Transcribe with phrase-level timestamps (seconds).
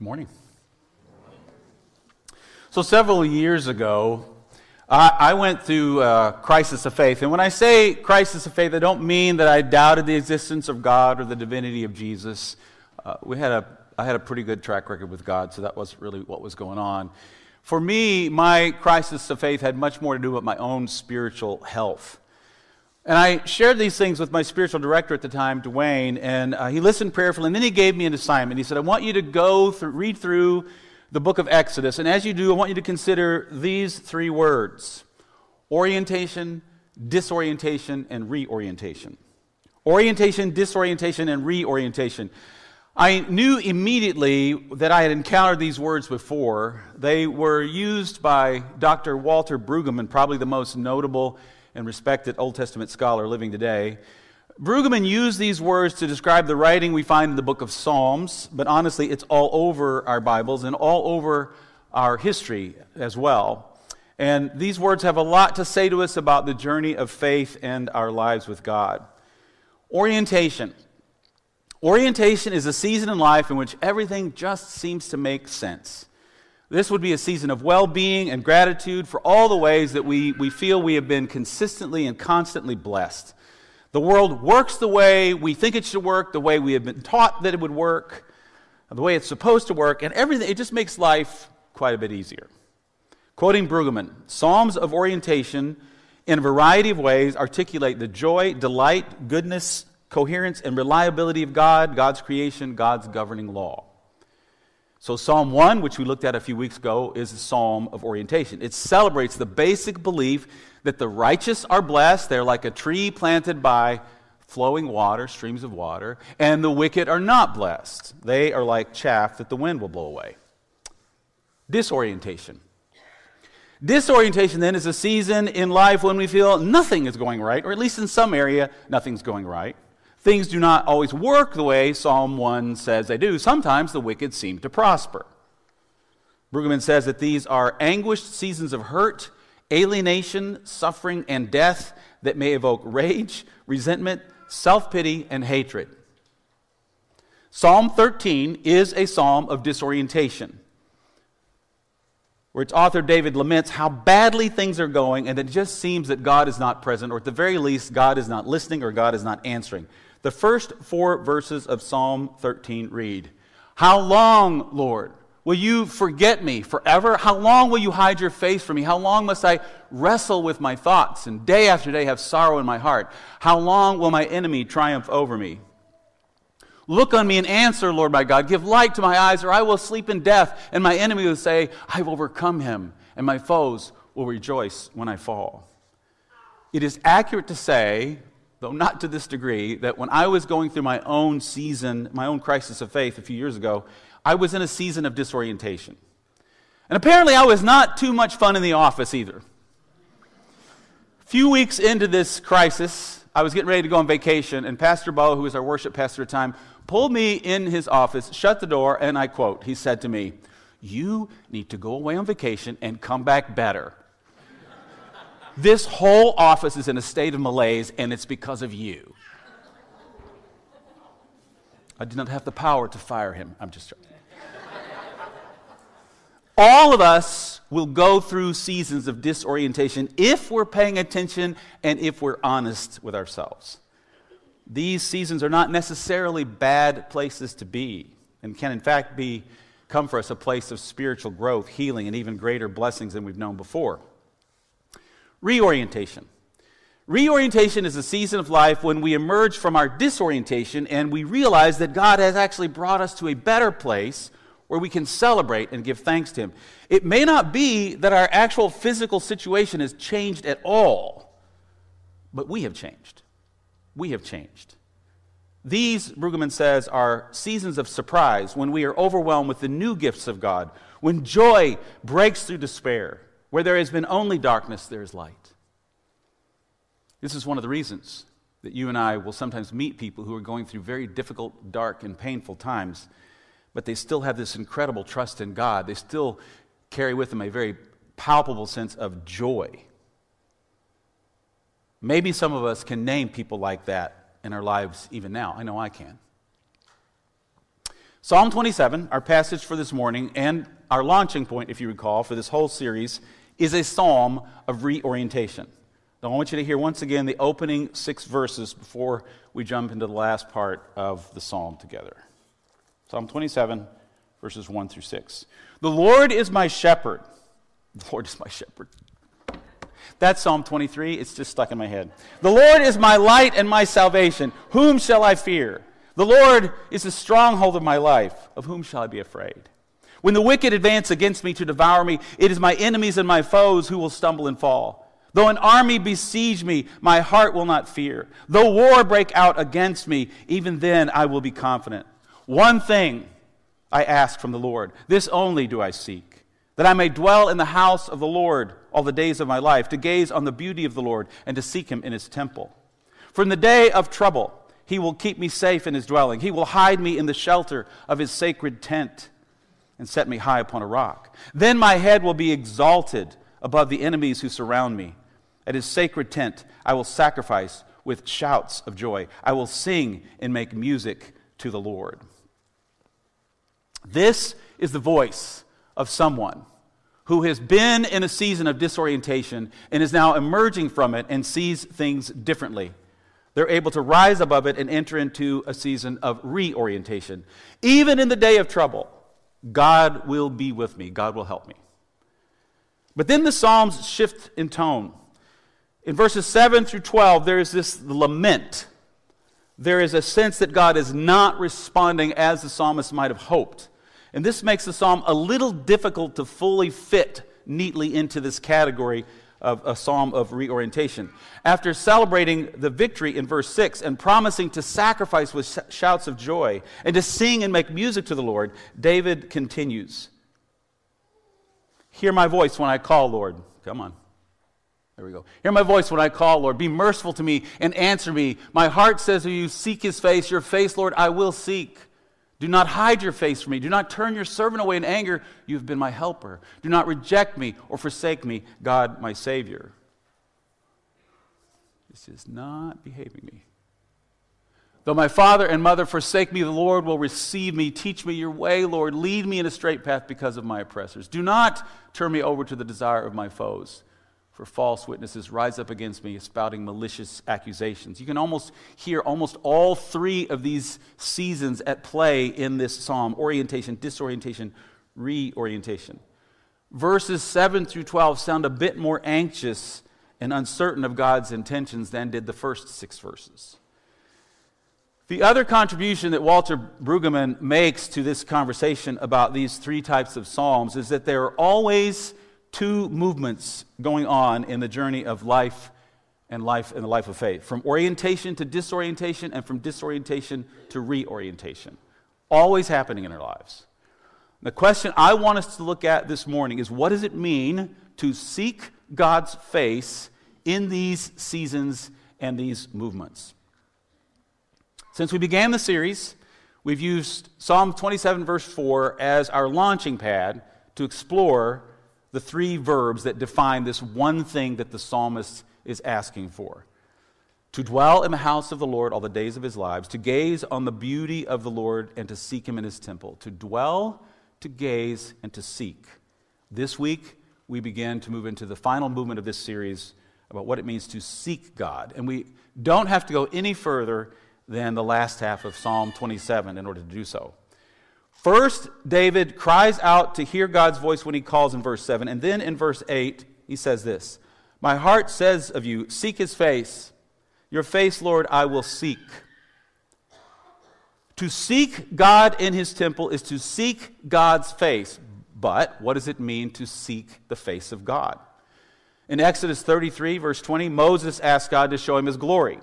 [0.00, 0.28] Good morning.
[2.70, 4.24] So, several years ago,
[4.88, 7.20] I, went through a crisis of faith.
[7.20, 10.70] And when I say crisis of faith, I don't mean that I doubted the existence
[10.70, 12.56] of God or the divinity of Jesus.
[13.04, 15.76] Uh, we had a, I had a pretty good track record with God, so that
[15.76, 17.10] wasn't really what was going on.
[17.60, 21.62] For me, my crisis of faith had much more to do with my own spiritual
[21.64, 22.18] health.
[23.10, 26.68] And I shared these things with my spiritual director at the time, Dwayne, and uh,
[26.68, 27.48] he listened prayerfully.
[27.48, 28.56] And then he gave me an assignment.
[28.56, 30.66] He said, I want you to go through, read through
[31.10, 31.98] the book of Exodus.
[31.98, 35.02] And as you do, I want you to consider these three words
[35.72, 36.62] orientation,
[37.08, 39.16] disorientation, and reorientation.
[39.84, 42.30] Orientation, disorientation, and reorientation.
[42.96, 46.84] I knew immediately that I had encountered these words before.
[46.96, 49.16] They were used by Dr.
[49.16, 51.40] Walter Brueggemann, probably the most notable
[51.74, 53.98] and respected Old Testament scholar living today.
[54.60, 58.48] Brueggemann used these words to describe the writing we find in the book of Psalms,
[58.52, 61.54] but honestly, it's all over our Bibles and all over
[61.92, 63.78] our history as well.
[64.18, 67.56] And these words have a lot to say to us about the journey of faith
[67.62, 69.02] and our lives with God.
[69.90, 70.74] Orientation.
[71.82, 76.04] Orientation is a season in life in which everything just seems to make sense.
[76.70, 80.04] This would be a season of well being and gratitude for all the ways that
[80.04, 83.34] we, we feel we have been consistently and constantly blessed.
[83.90, 87.00] The world works the way we think it should work, the way we have been
[87.00, 88.32] taught that it would work,
[88.88, 90.48] the way it's supposed to work, and everything.
[90.48, 92.46] It just makes life quite a bit easier.
[93.34, 95.76] Quoting Brueggemann, Psalms of orientation
[96.28, 101.96] in a variety of ways articulate the joy, delight, goodness, coherence, and reliability of God,
[101.96, 103.89] God's creation, God's governing law.
[105.02, 108.04] So, Psalm 1, which we looked at a few weeks ago, is a psalm of
[108.04, 108.60] orientation.
[108.60, 110.46] It celebrates the basic belief
[110.82, 112.28] that the righteous are blessed.
[112.28, 114.02] They're like a tree planted by
[114.40, 118.14] flowing water, streams of water, and the wicked are not blessed.
[118.26, 120.36] They are like chaff that the wind will blow away.
[121.70, 122.60] Disorientation.
[123.82, 127.72] Disorientation then is a season in life when we feel nothing is going right, or
[127.72, 129.76] at least in some area, nothing's going right.
[130.20, 133.38] Things do not always work the way Psalm 1 says they do.
[133.38, 135.24] Sometimes the wicked seem to prosper.
[136.52, 139.30] Brueggemann says that these are anguished seasons of hurt,
[139.72, 145.88] alienation, suffering, and death that may evoke rage, resentment, self pity, and hatred.
[147.50, 150.60] Psalm 13 is a psalm of disorientation,
[152.52, 156.22] where its author David laments how badly things are going, and it just seems that
[156.22, 159.14] God is not present, or at the very least, God is not listening or God
[159.14, 159.86] is not answering.
[160.22, 163.30] The first four verses of Psalm 13 read
[163.74, 165.12] How long, Lord,
[165.44, 167.16] will you forget me forever?
[167.16, 168.82] How long will you hide your face from me?
[168.82, 169.60] How long must I
[169.90, 173.10] wrestle with my thoughts and day after day have sorrow in my heart?
[173.40, 175.60] How long will my enemy triumph over me?
[176.86, 178.48] Look on me and answer, Lord my God.
[178.48, 181.36] Give light to my eyes, or I will sleep in death, and my enemy will
[181.36, 185.68] say, I've overcome him, and my foes will rejoice when I fall.
[186.72, 188.18] It is accurate to say
[188.60, 192.26] though not to this degree, that when I was going through my own season, my
[192.26, 193.84] own crisis of faith a few years ago,
[194.22, 195.96] I was in a season of disorientation.
[196.90, 199.38] And apparently, I was not too much fun in the office either.
[201.22, 204.78] A few weeks into this crisis, I was getting ready to go on vacation, and
[204.78, 206.54] Pastor Bo, who was our worship pastor at the time,
[206.86, 210.34] pulled me in his office, shut the door, and I quote, he said to me,
[210.82, 213.94] You need to go away on vacation and come back better.
[215.60, 219.14] This whole office is in a state of malaise, and it's because of you.
[221.98, 223.56] I did not have the power to fire him.
[223.60, 224.06] I'm just joking.
[226.56, 232.22] All of us will go through seasons of disorientation if we're paying attention and if
[232.22, 233.78] we're honest with ourselves.
[234.66, 238.10] These seasons are not necessarily bad places to be
[238.42, 239.42] and can, in fact, be,
[239.88, 243.38] come for us a place of spiritual growth, healing, and even greater blessings than we've
[243.38, 244.00] known before.
[245.42, 246.26] Reorientation.
[247.06, 251.78] Reorientation is a season of life when we emerge from our disorientation and we realize
[251.78, 254.30] that God has actually brought us to a better place
[254.68, 256.52] where we can celebrate and give thanks to Him.
[256.88, 261.34] It may not be that our actual physical situation has changed at all,
[262.32, 263.22] but we have changed.
[263.96, 264.76] We have changed.
[265.64, 270.28] These, Brueggemann says, are seasons of surprise when we are overwhelmed with the new gifts
[270.28, 270.70] of God,
[271.00, 275.52] when joy breaks through despair where there has been only darkness, there is light.
[277.20, 278.24] This is one of the reasons
[278.62, 282.02] that you and I will sometimes meet people who are going through very difficult, dark,
[282.02, 283.08] and painful times,
[283.74, 285.86] but they still have this incredible trust in God.
[285.86, 286.38] They still
[286.90, 287.76] carry with them a very
[288.16, 289.70] palpable sense of joy.
[292.02, 295.54] Maybe some of us can name people like that in our lives even now.
[295.56, 296.18] I know I can.
[298.22, 302.34] Psalm 27, our passage for this morning, and our launching point, if you recall, for
[302.34, 303.20] this whole series,
[303.60, 305.68] is a psalm of reorientation.
[306.22, 309.22] Now, I want you to hear once again the opening six verses before
[309.54, 312.16] we jump into the last part of the psalm together.
[313.08, 313.86] Psalm 27,
[314.40, 315.46] verses 1 through 6.
[315.80, 317.20] The Lord is my shepherd.
[317.94, 318.88] The Lord is my shepherd.
[320.18, 321.14] That's Psalm 23.
[321.14, 322.10] It's just stuck in my head.
[322.40, 324.52] The Lord is my light and my salvation.
[324.70, 325.82] Whom shall I fear?
[326.14, 328.34] The Lord is the stronghold of my life.
[328.56, 329.68] Of whom shall I be afraid?
[330.22, 333.42] When the wicked advance against me to devour me, it is my enemies and my
[333.42, 335.06] foes who will stumble and fall.
[335.32, 338.28] Though an army besiege me, my heart will not fear.
[338.48, 342.06] Though war break out against me, even then I will be confident.
[342.46, 343.28] One thing
[343.92, 346.44] I ask from the Lord, this only do I seek,
[346.76, 349.58] that I may dwell in the house of the Lord all the days of my
[349.58, 352.28] life, to gaze on the beauty of the Lord and to seek him in his
[352.28, 352.74] temple.
[353.38, 354.52] In the day of trouble,
[354.84, 356.40] he will keep me safe in his dwelling.
[356.40, 359.30] He will hide me in the shelter of his sacred tent
[360.00, 361.36] and set me high upon a rock.
[361.52, 365.14] Then my head will be exalted above the enemies who surround me.
[365.66, 369.28] At his sacred tent, I will sacrifice with shouts of joy.
[369.44, 372.18] I will sing and make music to the Lord.
[374.02, 375.64] This is the voice
[375.98, 376.64] of someone
[377.24, 381.44] who has been in a season of disorientation and is now emerging from it and
[381.44, 382.92] sees things differently.
[383.52, 387.44] They're able to rise above it and enter into a season of reorientation.
[387.82, 389.10] Even in the day of trouble,
[389.72, 391.74] God will be with me, God will help me.
[393.14, 395.12] But then the Psalms shift in tone.
[396.04, 398.86] In verses 7 through 12, there is this lament.
[399.76, 403.88] There is a sense that God is not responding as the psalmist might have hoped.
[404.32, 409.24] And this makes the psalm a little difficult to fully fit neatly into this category
[409.60, 411.30] of a psalm of reorientation.
[411.64, 416.82] After celebrating the victory in verse 6 and promising to sacrifice with shouts of joy
[417.04, 420.28] and to sing and make music to the Lord, David continues
[422.12, 423.56] Hear my voice when I call, Lord.
[423.84, 424.12] Come on.
[425.16, 425.44] There we go.
[425.62, 426.76] Hear my voice when I call, Lord.
[426.76, 428.56] Be merciful to me and answer me.
[428.72, 430.50] My heart says to you, Seek his face.
[430.50, 431.98] Your face, Lord, I will seek.
[432.60, 433.80] Do not hide your face from me.
[433.80, 435.42] Do not turn your servant away in anger.
[435.66, 436.60] You have been my helper.
[436.82, 439.92] Do not reject me or forsake me, God, my Savior.
[442.10, 443.64] This is not behaving me.
[445.04, 447.90] Though my father and mother forsake me, the Lord will receive me.
[447.90, 449.14] Teach me your way, Lord.
[449.14, 451.28] Lead me in a straight path because of my oppressors.
[451.28, 454.02] Do not turn me over to the desire of my foes
[454.60, 458.20] for false witnesses rise up against me, spouting malicious accusations.
[458.20, 463.34] You can almost hear almost all three of these seasons at play in this psalm
[463.38, 464.74] orientation, disorientation,
[465.16, 466.20] reorientation.
[466.92, 470.02] Verses 7 through 12 sound a bit more anxious
[470.42, 473.78] and uncertain of God's intentions than did the first six verses.
[475.28, 480.46] The other contribution that Walter Brueggemann makes to this conversation about these three types of
[480.46, 482.34] psalms is that there are always
[482.72, 485.90] two movements going on in the journey of life
[486.48, 491.00] and life in the life of faith from orientation to disorientation and from disorientation to
[491.00, 491.96] reorientation.
[492.50, 493.86] Always happening in our lives.
[494.62, 497.96] The question i want us to look at this morning is what does it mean
[498.18, 500.28] to seek god's face
[500.64, 503.54] in these seasons and these movements?
[505.12, 506.34] Since we began the series
[506.82, 510.62] we've used psalm 27 verse 4 as our launching pad
[510.96, 511.84] to explore
[512.32, 516.86] the three verbs that define this one thing that the psalmist is asking for
[517.72, 520.18] to dwell in the house of the Lord all the days of his lives, to
[520.18, 523.36] gaze on the beauty of the Lord and to seek him in his temple.
[523.40, 524.22] To dwell,
[524.60, 526.04] to gaze, and to seek.
[526.70, 527.36] This week,
[527.68, 530.14] we begin to move into the final movement of this series
[530.50, 532.12] about what it means to seek God.
[532.16, 532.46] And we
[532.80, 534.32] don't have to go any further
[534.66, 537.54] than the last half of Psalm 27 in order to do so.
[538.32, 542.26] First, David cries out to hear God's voice when he calls in verse 7.
[542.26, 544.38] And then in verse 8, he says this
[544.80, 547.12] My heart says of you, Seek his face.
[547.70, 549.18] Your face, Lord, I will seek.
[551.36, 555.18] To seek God in his temple is to seek God's face.
[555.54, 558.38] But what does it mean to seek the face of God?
[559.28, 562.80] In Exodus 33, verse 20, Moses asked God to show him his glory.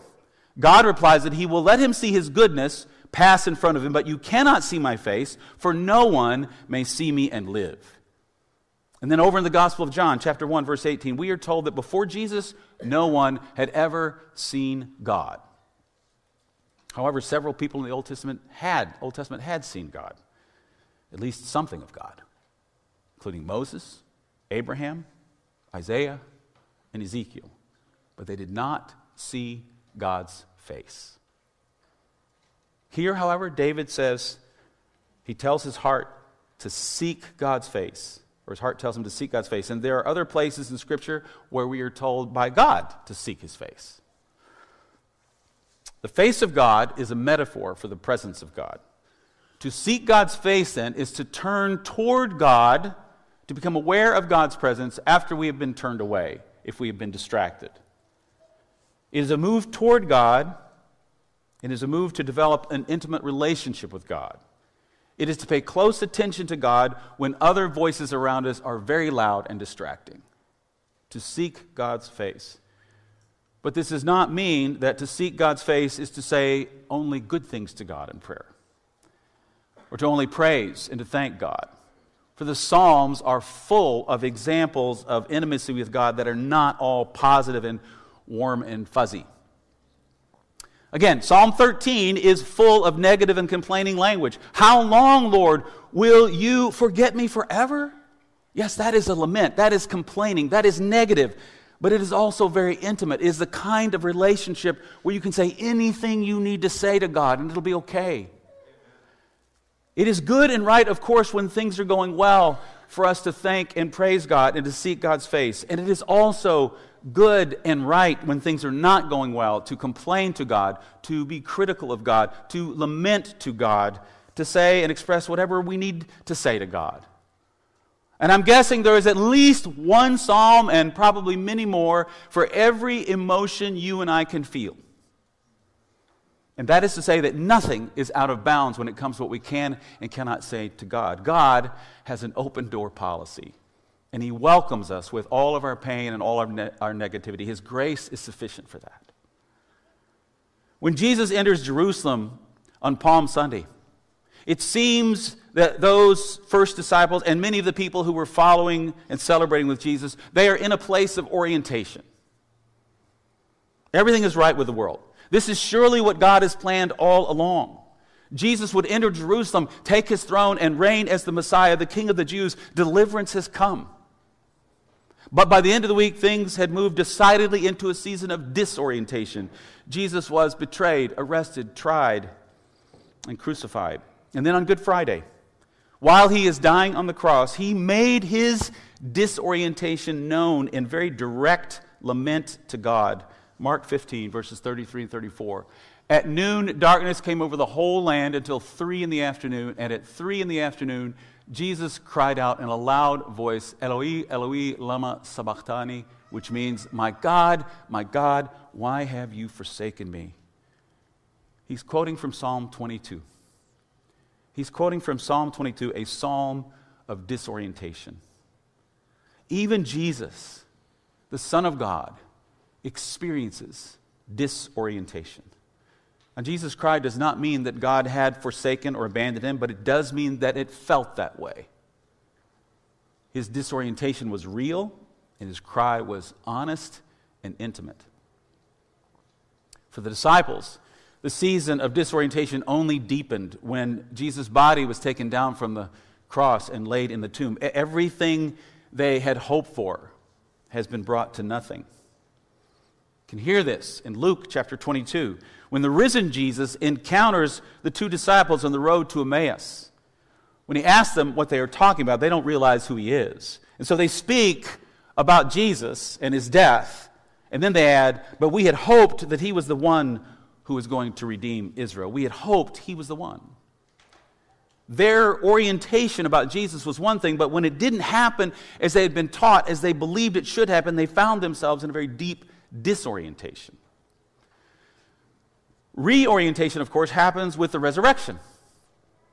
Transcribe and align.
God 0.59 0.85
replies 0.85 1.23
that 1.23 1.33
he 1.33 1.45
will 1.45 1.61
let 1.61 1.79
him 1.79 1.93
see 1.93 2.11
his 2.11 2.29
goodness 2.29 2.87
pass 3.11 3.47
in 3.47 3.55
front 3.55 3.77
of 3.77 3.85
him, 3.85 3.93
but 3.93 4.07
you 4.07 4.17
cannot 4.17 4.63
see 4.63 4.79
my 4.79 4.97
face, 4.97 5.37
for 5.57 5.73
no 5.73 6.05
one 6.05 6.49
may 6.67 6.83
see 6.83 7.11
me 7.11 7.31
and 7.31 7.49
live. 7.49 7.97
And 9.01 9.11
then 9.11 9.19
over 9.19 9.37
in 9.37 9.43
the 9.43 9.49
Gospel 9.49 9.83
of 9.83 9.91
John, 9.91 10.19
chapter 10.19 10.47
1, 10.47 10.65
verse 10.65 10.85
18, 10.85 11.17
we 11.17 11.29
are 11.29 11.37
told 11.37 11.65
that 11.65 11.75
before 11.75 12.05
Jesus, 12.05 12.55
no 12.83 13.07
one 13.07 13.39
had 13.55 13.69
ever 13.69 14.19
seen 14.33 14.93
God. 15.03 15.39
However, 16.93 17.21
several 17.21 17.53
people 17.53 17.79
in 17.79 17.85
the 17.85 17.93
Old 17.93 18.07
Testament 18.07 18.41
had, 18.49 18.95
Old 19.01 19.13
Testament 19.13 19.43
had 19.43 19.63
seen 19.63 19.89
God, 19.89 20.15
at 21.13 21.19
least 21.19 21.45
something 21.45 21.83
of 21.83 21.91
God, 21.91 22.23
including 23.17 23.45
Moses, 23.45 24.01
Abraham, 24.49 25.05
Isaiah, 25.75 26.19
and 26.93 27.03
Ezekiel. 27.03 27.51
But 28.15 28.25
they 28.25 28.35
did 28.35 28.49
not 28.49 28.95
see 29.15 29.63
God's 29.95 30.45
face. 30.55 31.19
Here, 32.97 33.13
however, 33.13 33.51
David 33.51 33.91
says, 33.91 34.39
He 35.23 35.35
tells 35.35 35.61
his 35.61 35.75
heart 35.75 36.11
to 36.57 36.69
seek 36.71 37.37
God's 37.37 37.67
face, 37.67 38.21
or 38.47 38.53
his 38.53 38.59
heart 38.59 38.79
tells 38.79 38.97
him 38.97 39.03
to 39.03 39.11
seek 39.11 39.31
God's 39.31 39.47
face. 39.47 39.69
And 39.69 39.83
there 39.83 39.99
are 39.99 40.07
other 40.07 40.25
places 40.25 40.71
in 40.71 40.79
Scripture 40.79 41.23
where 41.51 41.67
we 41.67 41.81
are 41.81 41.91
told 41.91 42.33
by 42.33 42.49
God 42.49 42.91
to 43.05 43.13
seek 43.13 43.41
his 43.41 43.55
face. 43.55 44.01
The 46.01 46.07
face 46.07 46.41
of 46.41 46.55
God 46.55 46.99
is 46.99 47.11
a 47.11 47.15
metaphor 47.15 47.75
for 47.75 47.87
the 47.87 47.95
presence 47.95 48.41
of 48.41 48.55
God. 48.55 48.79
To 49.59 49.69
seek 49.69 50.05
God's 50.05 50.35
face, 50.35 50.73
then, 50.73 50.95
is 50.95 51.11
to 51.11 51.23
turn 51.23 51.83
toward 51.83 52.39
God, 52.39 52.95
to 53.45 53.53
become 53.53 53.75
aware 53.75 54.15
of 54.15 54.27
God's 54.27 54.55
presence 54.55 54.99
after 55.05 55.35
we 55.35 55.45
have 55.45 55.59
been 55.59 55.75
turned 55.75 56.01
away, 56.01 56.39
if 56.63 56.79
we 56.79 56.87
have 56.87 56.97
been 56.97 57.11
distracted. 57.11 57.69
It 59.11 59.19
is 59.19 59.29
a 59.29 59.37
move 59.37 59.69
toward 59.69 60.09
God, 60.09 60.55
it 61.61 61.71
is 61.71 61.83
a 61.83 61.87
move 61.87 62.13
to 62.13 62.23
develop 62.23 62.71
an 62.71 62.85
intimate 62.87 63.23
relationship 63.23 63.91
with 63.91 64.07
God. 64.07 64.37
It 65.17 65.29
is 65.29 65.37
to 65.37 65.47
pay 65.47 65.61
close 65.61 66.01
attention 66.01 66.45
to 66.47 66.55
God 66.55 66.95
when 67.17 67.35
other 67.41 67.67
voices 67.67 68.13
around 68.13 68.45
us 68.45 68.61
are 68.61 68.77
very 68.77 69.09
loud 69.09 69.47
and 69.49 69.57
distracting. 69.57 70.21
To 71.11 71.19
seek 71.19 71.73
God's 71.73 72.07
face. 72.07 72.59
But 73.63 73.73
this 73.73 73.89
does 73.89 74.03
not 74.03 74.31
mean 74.31 74.79
that 74.79 74.99
to 74.99 75.07
seek 75.07 75.35
God's 75.35 75.63
face 75.63 75.97
is 75.99 76.11
to 76.11 76.21
say 76.21 76.67
only 76.89 77.19
good 77.19 77.45
things 77.45 77.73
to 77.75 77.83
God 77.83 78.09
in 78.13 78.19
prayer, 78.19 78.45
or 79.89 79.97
to 79.97 80.05
only 80.05 80.27
praise 80.27 80.87
and 80.89 80.99
to 80.99 81.05
thank 81.05 81.39
God. 81.39 81.67
For 82.35 82.45
the 82.45 82.53
Psalms 82.53 83.21
are 83.21 83.41
full 83.41 84.07
of 84.07 84.23
examples 84.23 85.03
of 85.05 85.29
intimacy 85.31 85.73
with 85.73 85.91
God 85.91 86.17
that 86.17 86.27
are 86.27 86.35
not 86.35 86.79
all 86.79 87.03
positive 87.03 87.65
and 87.65 87.79
warm 88.27 88.61
and 88.61 88.87
fuzzy. 88.87 89.25
Again, 90.93 91.21
Psalm 91.21 91.51
13 91.51 92.15
is 92.15 92.41
full 92.41 92.85
of 92.85 92.97
negative 92.97 93.37
and 93.37 93.49
complaining 93.49 93.97
language. 93.97 94.39
How 94.53 94.81
long, 94.81 95.31
Lord, 95.31 95.63
will 95.91 96.29
you 96.29 96.71
forget 96.71 97.15
me 97.15 97.27
forever? 97.27 97.93
Yes, 98.53 98.75
that 98.75 98.93
is 98.93 99.07
a 99.07 99.15
lament. 99.15 99.57
That 99.57 99.73
is 99.73 99.85
complaining. 99.85 100.49
That 100.49 100.65
is 100.65 100.79
negative. 100.79 101.35
But 101.79 101.91
it 101.91 102.01
is 102.01 102.11
also 102.11 102.47
very 102.47 102.75
intimate. 102.75 103.21
It 103.21 103.27
is 103.27 103.37
the 103.37 103.45
kind 103.45 103.93
of 103.93 104.03
relationship 104.03 104.81
where 105.03 105.13
you 105.13 105.21
can 105.21 105.31
say 105.31 105.55
anything 105.59 106.23
you 106.23 106.39
need 106.39 106.63
to 106.63 106.69
say 106.69 106.97
to 106.99 107.07
God 107.07 107.39
and 107.39 107.51
it'll 107.51 107.61
be 107.61 107.75
okay. 107.75 108.29
It 109.95 110.07
is 110.07 110.21
good 110.21 110.51
and 110.51 110.65
right, 110.65 110.87
of 110.87 111.01
course, 111.01 111.33
when 111.33 111.49
things 111.49 111.79
are 111.79 111.85
going 111.85 112.15
well 112.15 112.59
for 112.87 113.05
us 113.05 113.21
to 113.23 113.33
thank 113.33 113.75
and 113.75 113.91
praise 113.91 114.25
God 114.25 114.55
and 114.55 114.65
to 114.65 114.71
seek 114.71 115.01
God's 115.01 115.25
face. 115.25 115.63
And 115.63 115.79
it 115.79 115.89
is 115.89 116.01
also 116.01 116.75
good 117.13 117.59
and 117.65 117.87
right 117.87 118.21
when 118.25 118.39
things 118.39 118.65
are 118.65 118.71
not 118.71 119.09
going 119.09 119.33
well, 119.33 119.61
to 119.61 119.75
complain 119.75 120.33
to 120.33 120.45
God, 120.45 120.79
to 121.03 121.25
be 121.25 121.41
critical 121.41 121.91
of 121.91 122.03
God, 122.03 122.33
to 122.49 122.73
lament 122.73 123.35
to 123.39 123.53
God, 123.53 123.99
to 124.35 124.45
say 124.45 124.83
and 124.83 124.91
express 124.91 125.27
whatever 125.27 125.61
we 125.61 125.77
need 125.77 126.05
to 126.25 126.35
say 126.35 126.59
to 126.59 126.65
God. 126.65 127.05
And 128.19 128.31
I'm 128.31 128.41
guessing 128.41 128.83
there 128.83 128.97
is 128.97 129.07
at 129.07 129.17
least 129.17 129.67
one 129.67 130.17
psalm 130.17 130.69
and 130.69 130.93
probably 130.93 131.35
many 131.35 131.65
more 131.65 132.07
for 132.29 132.47
every 132.47 133.07
emotion 133.07 133.75
you 133.75 134.01
and 134.01 134.09
I 134.09 134.25
can 134.25 134.43
feel. 134.43 134.75
And 136.57 136.67
that 136.69 136.83
is 136.83 136.95
to 136.95 137.03
say 137.03 137.21
that 137.21 137.35
nothing 137.35 137.91
is 137.95 138.11
out 138.15 138.31
of 138.31 138.43
bounds 138.43 138.79
when 138.79 138.87
it 138.87 138.97
comes 138.97 139.17
to 139.17 139.23
what 139.23 139.29
we 139.29 139.39
can 139.39 139.77
and 140.01 140.09
cannot 140.09 140.43
say 140.43 140.69
to 140.69 140.85
God. 140.85 141.23
God 141.23 141.69
has 142.05 142.23
an 142.23 142.33
open 142.35 142.69
door 142.69 142.89
policy. 142.89 143.53
And 144.17 144.23
He 144.23 144.31
welcomes 144.31 144.89
us 144.89 145.13
with 145.13 145.27
all 145.29 145.55
of 145.55 145.63
our 145.63 145.75
pain 145.75 146.11
and 146.11 146.23
all 146.23 146.39
our, 146.39 146.47
ne- 146.47 146.71
our 146.81 146.91
negativity. 146.91 147.45
His 147.45 147.61
grace 147.61 148.09
is 148.09 148.19
sufficient 148.19 148.67
for 148.67 148.79
that. 148.79 149.11
When 150.79 150.95
Jesus 150.95 151.29
enters 151.29 151.61
Jerusalem 151.61 152.39
on 152.81 152.97
Palm 152.97 153.27
Sunday, 153.27 153.67
it 154.47 154.59
seems 154.59 155.35
that 155.53 155.81
those 155.81 156.37
first 156.47 156.75
disciples 156.75 157.21
and 157.27 157.39
many 157.39 157.59
of 157.59 157.65
the 157.65 157.73
people 157.73 158.05
who 158.05 158.11
were 158.11 158.25
following 158.25 158.95
and 159.07 159.21
celebrating 159.21 159.67
with 159.67 159.79
Jesus, 159.79 160.17
they 160.33 160.49
are 160.49 160.55
in 160.55 160.71
a 160.71 160.79
place 160.79 161.19
of 161.19 161.27
orientation. 161.27 162.01
Everything 163.93 164.23
is 164.23 164.35
right 164.35 164.57
with 164.57 164.65
the 164.65 164.73
world. 164.73 164.99
This 165.29 165.47
is 165.47 165.59
surely 165.59 166.01
what 166.01 166.19
God 166.19 166.41
has 166.41 166.55
planned 166.55 166.91
all 166.93 167.29
along. 167.29 167.77
Jesus 168.33 168.73
would 168.73 168.87
enter 168.87 169.11
Jerusalem, 169.11 169.69
take 169.83 170.09
his 170.09 170.23
throne, 170.23 170.57
and 170.57 170.79
reign 170.79 171.07
as 171.07 171.23
the 171.23 171.31
Messiah, 171.31 171.77
the 171.77 171.85
King 171.85 172.09
of 172.09 172.15
the 172.15 172.25
Jews. 172.25 172.57
Deliverance 172.73 173.33
has 173.33 173.47
come. 173.47 173.89
But 175.31 175.49
by 175.49 175.61
the 175.61 175.71
end 175.71 175.83
of 175.83 175.89
the 175.89 175.95
week, 175.95 176.17
things 176.17 176.55
had 176.55 176.71
moved 176.71 176.95
decidedly 176.95 177.67
into 177.67 177.89
a 177.89 177.93
season 177.93 178.31
of 178.31 178.53
disorientation. 178.53 179.49
Jesus 179.89 180.29
was 180.29 180.55
betrayed, 180.55 181.13
arrested, 181.17 181.75
tried, 181.75 182.29
and 183.27 183.37
crucified. 183.37 184.01
And 184.33 184.45
then 184.45 184.55
on 184.55 184.65
Good 184.65 184.79
Friday, 184.79 185.23
while 185.99 186.29
he 186.29 186.47
is 186.47 186.59
dying 186.59 186.95
on 186.95 187.07
the 187.07 187.13
cross, 187.13 187.55
he 187.55 187.73
made 187.73 188.23
his 188.23 188.71
disorientation 189.11 190.27
known 190.27 190.67
in 190.69 190.85
very 190.85 191.09
direct 191.09 191.81
lament 192.01 192.59
to 192.69 192.77
God. 192.77 193.23
Mark 193.59 193.85
15, 193.85 194.29
verses 194.29 194.59
33 194.59 195.03
and 195.03 195.11
34. 195.11 195.65
At 196.09 196.27
noon, 196.27 196.79
darkness 196.79 197.19
came 197.19 197.41
over 197.41 197.57
the 197.57 197.65
whole 197.65 198.03
land 198.03 198.33
until 198.35 198.59
3 198.59 199.03
in 199.03 199.09
the 199.09 199.23
afternoon, 199.23 199.75
and 199.77 199.91
at 199.91 200.05
3 200.05 200.41
in 200.41 200.47
the 200.47 200.61
afternoon, 200.61 201.15
Jesus 201.51 201.99
cried 201.99 202.39
out 202.39 202.59
in 202.59 202.65
a 202.65 202.75
loud 202.75 203.27
voice, 203.27 203.73
Eloi, 203.81 204.25
Eloi, 204.29 204.75
lama 204.77 205.19
sabachthani, 205.23 206.05
which 206.29 206.51
means, 206.51 206.87
My 206.91 207.11
God, 207.11 207.65
my 207.87 208.03
God, 208.03 208.49
why 208.73 209.03
have 209.03 209.33
you 209.33 209.47
forsaken 209.47 210.11
me? 210.11 210.33
He's 211.65 211.83
quoting 211.83 212.17
from 212.17 212.33
Psalm 212.33 212.69
22. 212.69 213.21
He's 214.53 214.69
quoting 214.69 214.99
from 214.99 215.19
Psalm 215.19 215.51
22, 215.51 215.93
a 215.95 216.03
psalm 216.05 216.65
of 217.07 217.27
disorientation. 217.27 218.19
Even 219.49 219.83
Jesus, 219.83 220.65
the 221.29 221.37
Son 221.37 221.65
of 221.65 221.77
God, 221.77 222.15
experiences 222.83 223.97
disorientation. 224.33 225.43
Jesus' 226.43 226.75
cry 226.75 226.99
does 226.99 227.17
not 227.17 227.39
mean 227.39 227.63
that 227.63 227.79
God 227.79 228.05
had 228.05 228.41
forsaken 228.41 228.95
or 228.95 229.05
abandoned 229.05 229.43
him, 229.43 229.57
but 229.57 229.71
it 229.71 229.83
does 229.83 230.13
mean 230.13 230.39
that 230.39 230.55
it 230.55 230.69
felt 230.69 231.15
that 231.15 231.39
way. 231.39 231.67
His 233.31 233.47
disorientation 233.47 234.29
was 234.29 234.45
real, 234.45 234.93
and 235.39 235.49
his 235.49 235.59
cry 235.59 236.01
was 236.01 236.33
honest 236.45 237.01
and 237.43 237.55
intimate. 237.57 238.01
For 239.89 240.01
the 240.01 240.09
disciples, 240.11 240.77
the 241.23 241.29
season 241.29 241.81
of 241.81 241.93
disorientation 241.93 242.63
only 242.67 242.99
deepened 242.99 243.57
when 243.61 244.07
Jesus' 244.13 244.47
body 244.47 244.85
was 244.85 244.99
taken 244.99 245.29
down 245.29 245.55
from 245.55 245.73
the 245.73 245.89
cross 246.29 246.69
and 246.69 246.87
laid 246.87 247.11
in 247.11 247.21
the 247.21 247.27
tomb. 247.27 247.57
Everything 247.61 248.55
they 248.93 249.19
had 249.19 249.37
hoped 249.37 249.73
for 249.73 250.11
has 250.69 250.85
been 250.85 251.01
brought 251.01 251.33
to 251.35 251.43
nothing. 251.43 251.79
You 251.79 253.27
can 253.27 253.39
hear 253.39 253.63
this 253.63 253.99
in 254.01 254.17
Luke 254.17 254.49
chapter 254.49 254.77
22 254.77 255.39
when 255.69 255.81
the 255.81 255.89
risen 255.89 256.31
Jesus 256.31 256.75
encounters 256.75 257.61
the 257.83 257.91
two 257.91 258.09
disciples 258.09 258.63
on 258.63 258.71
the 258.71 258.79
road 258.79 259.09
to 259.11 259.21
Emmaus. 259.21 259.91
When 260.65 260.75
he 260.75 260.83
asks 260.83 261.15
them 261.15 261.35
what 261.35 261.49
they 261.49 261.59
are 261.59 261.67
talking 261.67 262.03
about, 262.03 262.19
they 262.19 262.29
don't 262.29 262.45
realize 262.45 262.87
who 262.87 262.95
he 262.95 263.13
is. 263.13 263.59
And 263.77 263.87
so 263.87 263.95
they 263.95 264.07
speak 264.07 264.67
about 265.17 265.51
Jesus 265.51 266.17
and 266.21 266.33
his 266.33 266.49
death. 266.49 267.09
And 267.51 267.63
then 267.63 267.73
they 267.73 267.87
add, 267.87 268.25
But 268.39 268.49
we 268.49 268.65
had 268.65 268.75
hoped 268.75 269.29
that 269.29 269.39
he 269.39 269.51
was 269.51 269.67
the 269.67 269.75
one 269.75 270.25
who 270.63 270.75
was 270.75 270.87
going 270.87 271.13
to 271.13 271.25
redeem 271.25 271.73
Israel. 271.77 272.11
We 272.11 272.23
had 272.23 272.31
hoped 272.31 272.77
he 272.77 272.95
was 272.95 273.07
the 273.07 273.15
one. 273.15 273.41
Their 274.89 275.41
orientation 275.43 276.25
about 276.25 276.49
Jesus 276.49 276.85
was 276.85 276.99
one 276.99 277.19
thing, 277.19 277.35
but 277.35 277.51
when 277.51 277.65
it 277.65 277.77
didn't 277.77 278.01
happen 278.01 278.53
as 278.79 278.93
they 278.93 279.03
had 279.03 279.13
been 279.13 279.27
taught, 279.27 279.69
as 279.69 279.81
they 279.81 279.93
believed 279.93 280.37
it 280.37 280.47
should 280.47 280.69
happen, 280.69 280.95
they 280.95 281.05
found 281.05 281.41
themselves 281.41 281.83
in 281.83 281.89
a 281.89 281.93
very 281.93 282.07
deep 282.07 282.45
disorientation. 282.81 283.77
Reorientation, 285.97 286.79
of 286.79 286.91
course, 286.91 287.09
happens 287.09 287.57
with 287.57 287.71
the 287.71 287.79
resurrection 287.79 288.39